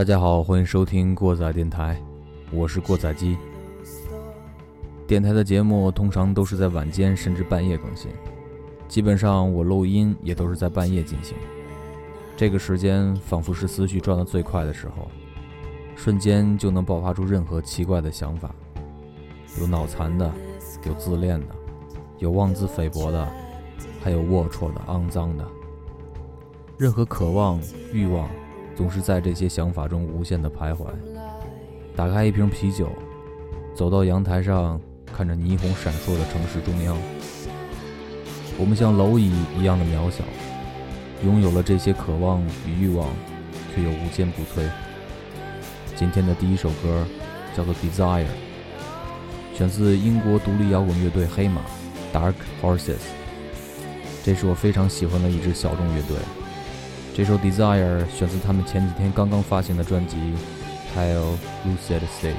[0.00, 2.02] 大家好，欢迎收听过载电台，
[2.52, 3.36] 我是过载机。
[5.06, 8.10] 电台的节目通常都是在晚间甚至半夜更新，
[8.88, 11.36] 基本上我录音也都是在半夜进行。
[12.34, 15.10] 这个时间仿佛是思绪转得最快的时候，
[15.94, 18.54] 瞬间就能爆发出任何奇怪的想法，
[19.60, 20.32] 有脑残的，
[20.86, 21.48] 有自恋的，
[22.16, 23.28] 有妄自菲薄的，
[24.02, 25.46] 还有龌龊的、肮脏的。
[26.78, 27.60] 任何渴望、
[27.92, 28.30] 欲望，
[28.80, 30.86] 总是在这些想法中无限的徘徊。
[31.94, 32.88] 打开一瓶啤酒，
[33.74, 34.80] 走到阳台上，
[35.14, 36.96] 看着霓虹闪烁的城市中央，
[38.56, 40.24] 我们像蝼蚁一样的渺小，
[41.22, 43.06] 拥有了这些渴望与欲望，
[43.74, 44.66] 却又无坚不摧。
[45.94, 47.06] 今天的第一首歌
[47.54, 48.24] 叫做《Desire》，
[49.54, 51.60] 选自英国独立摇滚乐队黑马
[52.14, 52.96] （Dark Horses）。
[54.24, 56.16] 这是我非常喜欢的一支小众乐队。
[57.12, 60.16] 这首《Desire》选自他们前几天刚刚发行的专辑
[60.94, 62.34] 《Pale Lucid State》。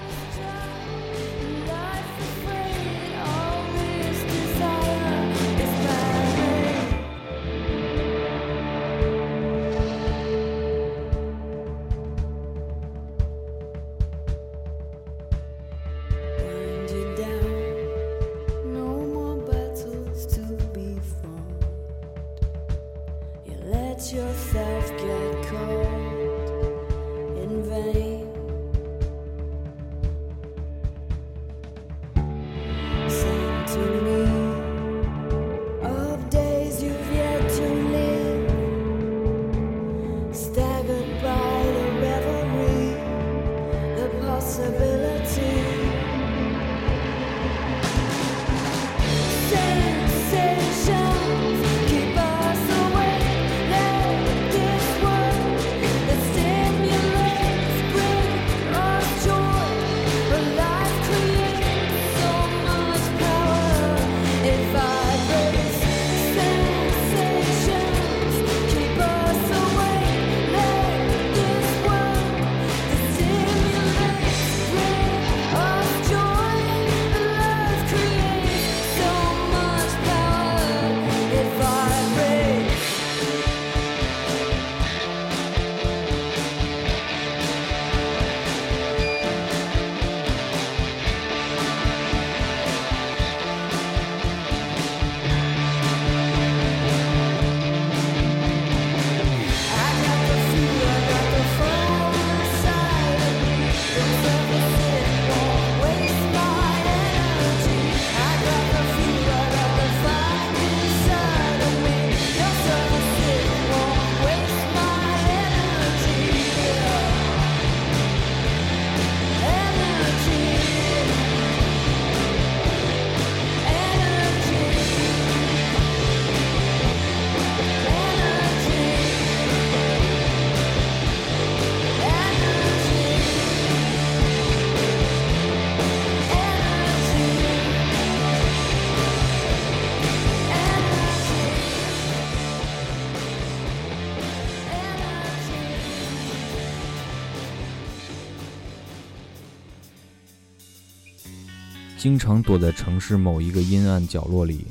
[152.01, 154.65] 经常躲在城市某一个阴暗角落里，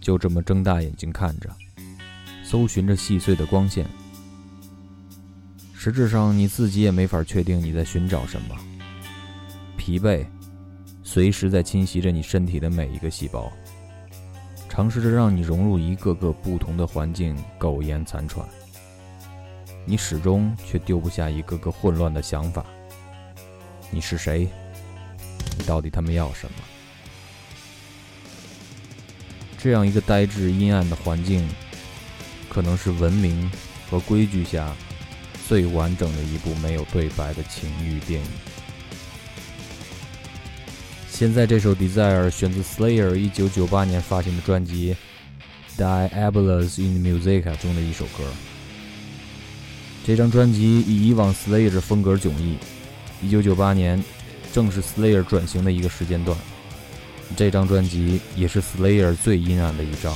[0.00, 1.48] 就这么睁大眼睛看着，
[2.42, 3.86] 搜寻着细碎的光线。
[5.72, 8.56] 实质上，你自己也没法确定你在寻找什么。
[9.76, 10.26] 疲惫，
[11.04, 13.52] 随时在侵袭着你身体的每一个细胞，
[14.68, 18.44] 尝试着让你融入一个个不同的环境，苟延残喘。
[19.86, 22.66] 你始终却丢不下一个个混乱的想法。
[23.88, 24.48] 你是谁？
[25.56, 26.71] 你到底他们要什么？
[29.62, 31.48] 这样一个呆滞阴暗的环境，
[32.48, 33.48] 可能是文明
[33.88, 34.74] 和规矩下
[35.46, 38.26] 最完整的一部没有对白的情欲电影。
[41.08, 44.96] 现在这首《Desire》选自 Slayer 一九九八年发行的专辑
[45.80, 48.24] 《Diabolus in Music》中的一首歌。
[50.04, 52.56] 这张专辑以以往 Slayer 风格迥异。
[53.22, 54.02] 一九九八年
[54.52, 56.36] 正是 Slayer 转型的一个时间段。
[57.36, 60.14] 这张专辑也是 Slayer 最阴暗的一张。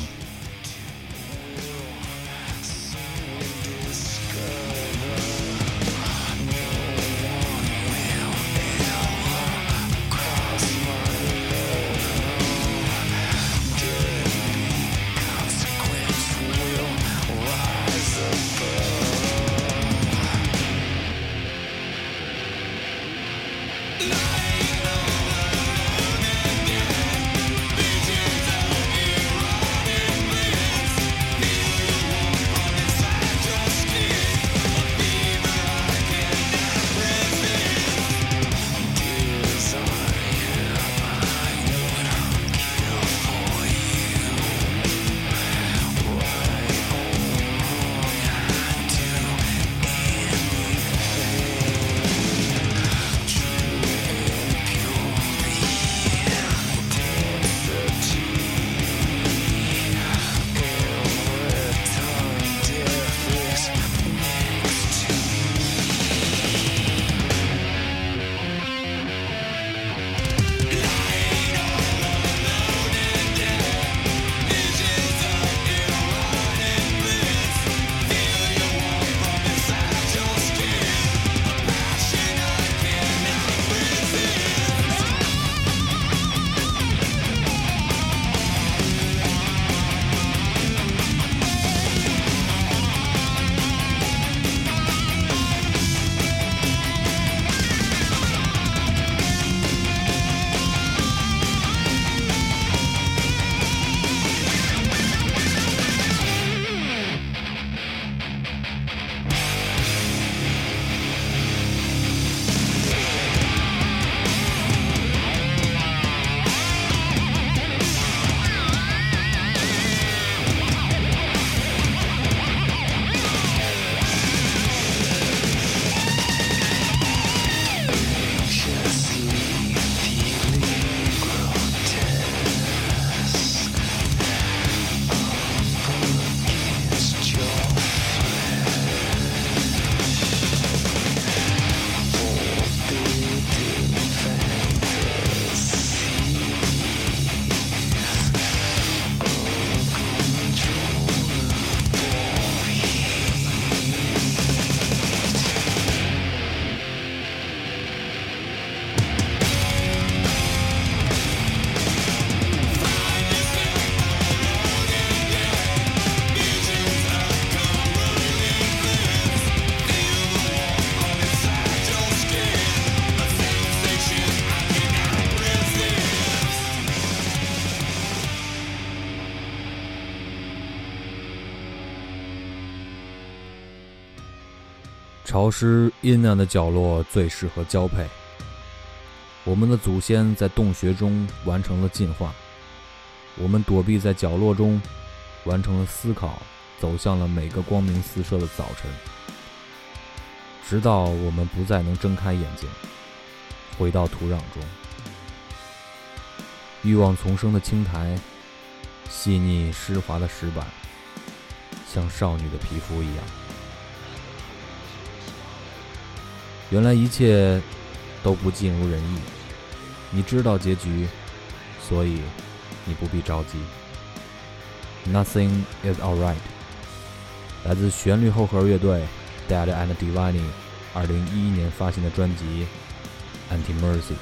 [185.37, 188.09] 潮湿阴暗的角落最适合交配。
[189.45, 192.33] 我们的祖先在洞穴中完成了进化，
[193.37, 194.81] 我们躲避在角落中，
[195.45, 196.41] 完成了思考，
[196.81, 198.91] 走向了每个光明四射的早晨，
[200.67, 202.67] 直到我们不再能睁开眼睛，
[203.77, 204.63] 回到土壤中。
[206.81, 208.19] 欲望丛生的青苔，
[209.11, 210.67] 细腻湿滑的石板，
[211.93, 213.46] 像少女的皮肤一样。
[216.71, 217.61] 原来一切
[218.23, 219.19] 都不尽如人意，
[220.11, 221.07] 你知道结局，
[221.81, 222.21] 所以
[222.85, 223.59] 你不必着急。
[225.13, 225.51] Nothing
[225.85, 226.35] is alright。
[227.65, 229.05] 来自旋律后核乐队
[229.49, 230.41] Dad and Divine，
[230.93, 232.67] 二零一一年发行的专辑
[233.55, 234.15] 《Anti Mercy》。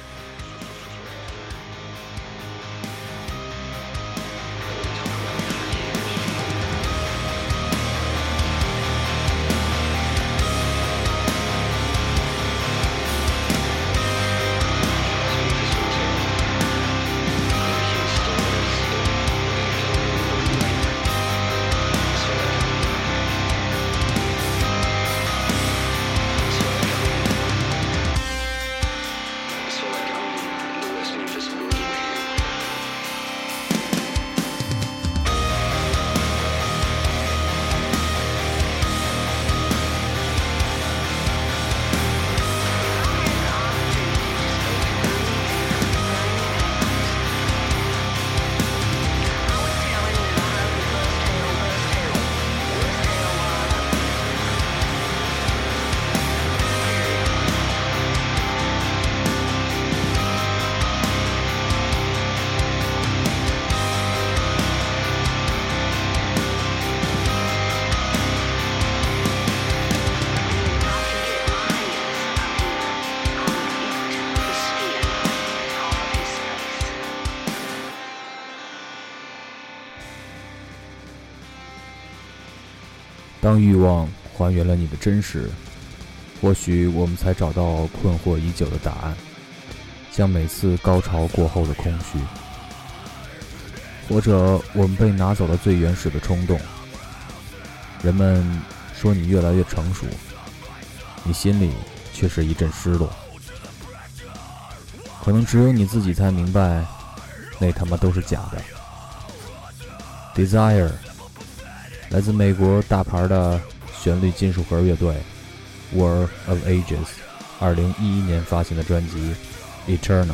[83.45, 85.47] 当欲望还原了你的真实，
[86.41, 89.15] 或许我们才找到困惑已久的答案。
[90.11, 92.17] 像每次高潮过后的空虚，
[94.09, 96.59] 或者我们被拿走了最原始的冲动。
[98.01, 98.43] 人们
[98.99, 100.07] 说你越来越成熟，
[101.23, 101.71] 你心里
[102.15, 103.13] 却是一阵失落。
[105.23, 106.83] 可能只有你自己才明白，
[107.59, 108.59] 那他妈都是假的。
[110.33, 110.89] Desire。
[112.15, 113.59] 来自美国大牌的
[113.93, 115.13] 旋律金属盒乐队
[115.93, 117.07] War of Ages，
[117.59, 119.35] 二零一一年发行的专辑
[119.99, 120.27] 《Eternal》。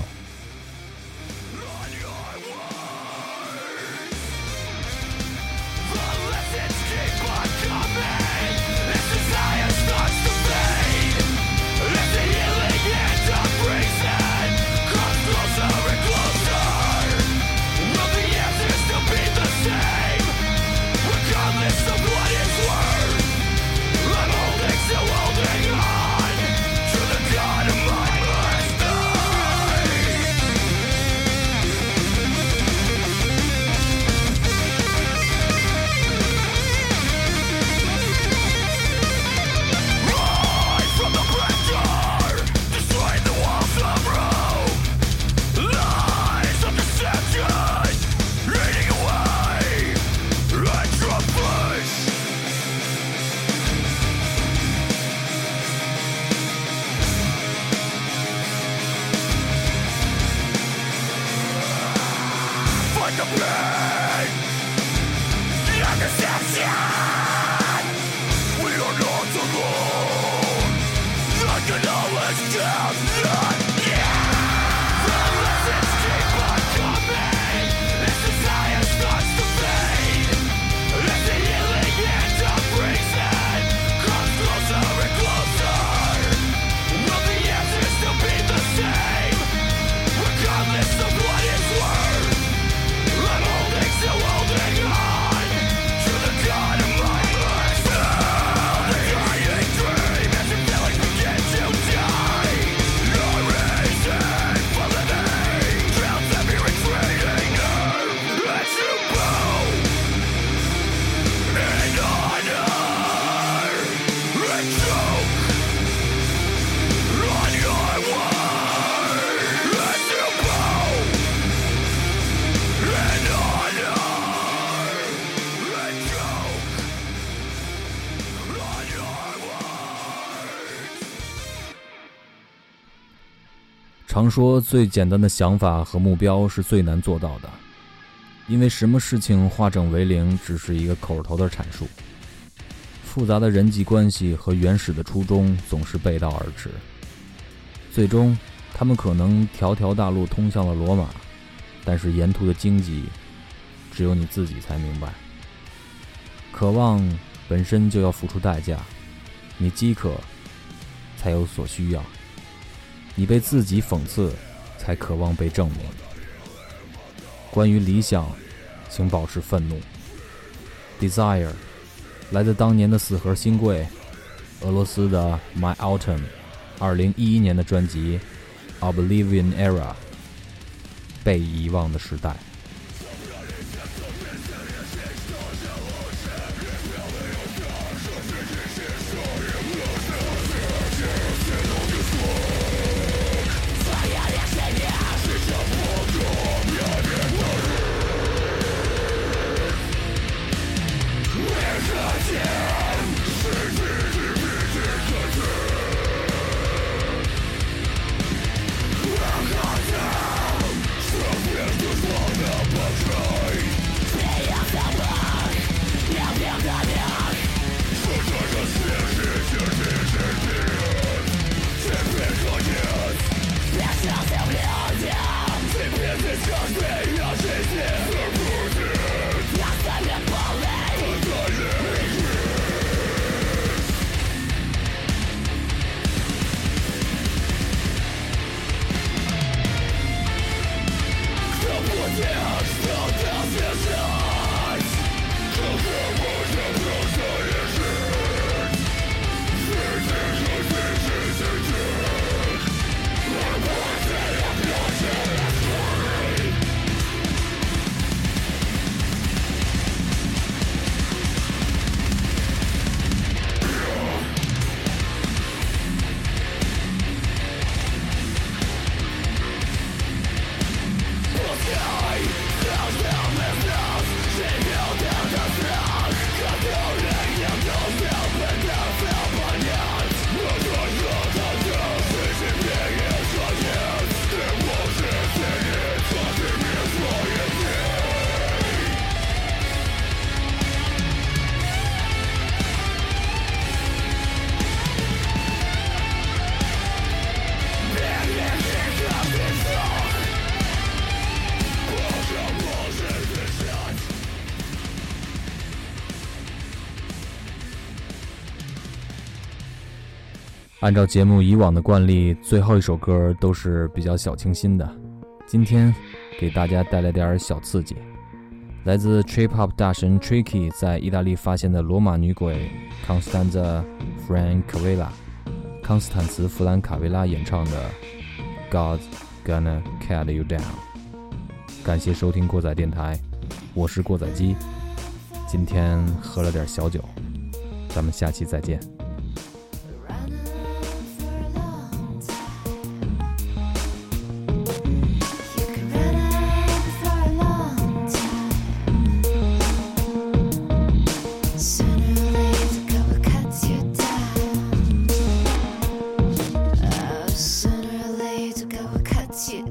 [134.11, 137.49] 常说最简单的想法和目标是最难做到的，
[138.45, 141.87] 因为什么事情化整为零只是一个口头的阐述，
[143.05, 146.69] 复杂的人际关系和原始的初衷总是背道而驰。
[147.93, 148.37] 最终，
[148.73, 151.07] 他们可能条条大路通向了罗马，
[151.85, 153.05] 但是沿途的荆棘，
[153.93, 155.07] 只有你自己才明白。
[156.51, 157.01] 渴望
[157.47, 158.77] 本身就要付出代价，
[159.57, 160.19] 你饥渴，
[161.15, 162.03] 才有所需要。
[163.21, 164.33] 你被自己讽刺，
[164.79, 165.77] 才渴望被证明。
[167.51, 168.27] 关于理想，
[168.89, 169.79] 请保持愤怒。
[170.99, 171.51] Desire，
[172.31, 173.85] 来自当年的四核新贵，
[174.61, 176.23] 俄罗斯的 My Autumn，
[176.79, 178.19] 二零一一年的专辑
[178.79, 179.93] Oblivion Era，
[181.23, 182.35] 被遗忘的时代。
[310.81, 314.97] 按照节目以往的惯例，最后一首歌都是比较小清新的。
[315.45, 315.93] 今天
[316.39, 317.95] 给大家带来点小刺激，
[318.83, 322.71] 来自 Trip Hop 大神 Tricky 在意大利发现的罗马女鬼
[323.07, 323.83] Constanza
[324.27, 325.09] Francavilla
[325.83, 327.71] 康斯坦茨·弗兰卡维拉演唱的
[328.73, 329.01] 《God's
[329.45, 330.61] Gonna Cut You Down》。
[331.83, 333.19] 感谢收听过载电台，
[333.75, 334.55] 我是过载机。
[335.47, 337.03] 今天喝了点小酒，
[337.89, 338.79] 咱们下期再见。
[359.31, 359.63] 气。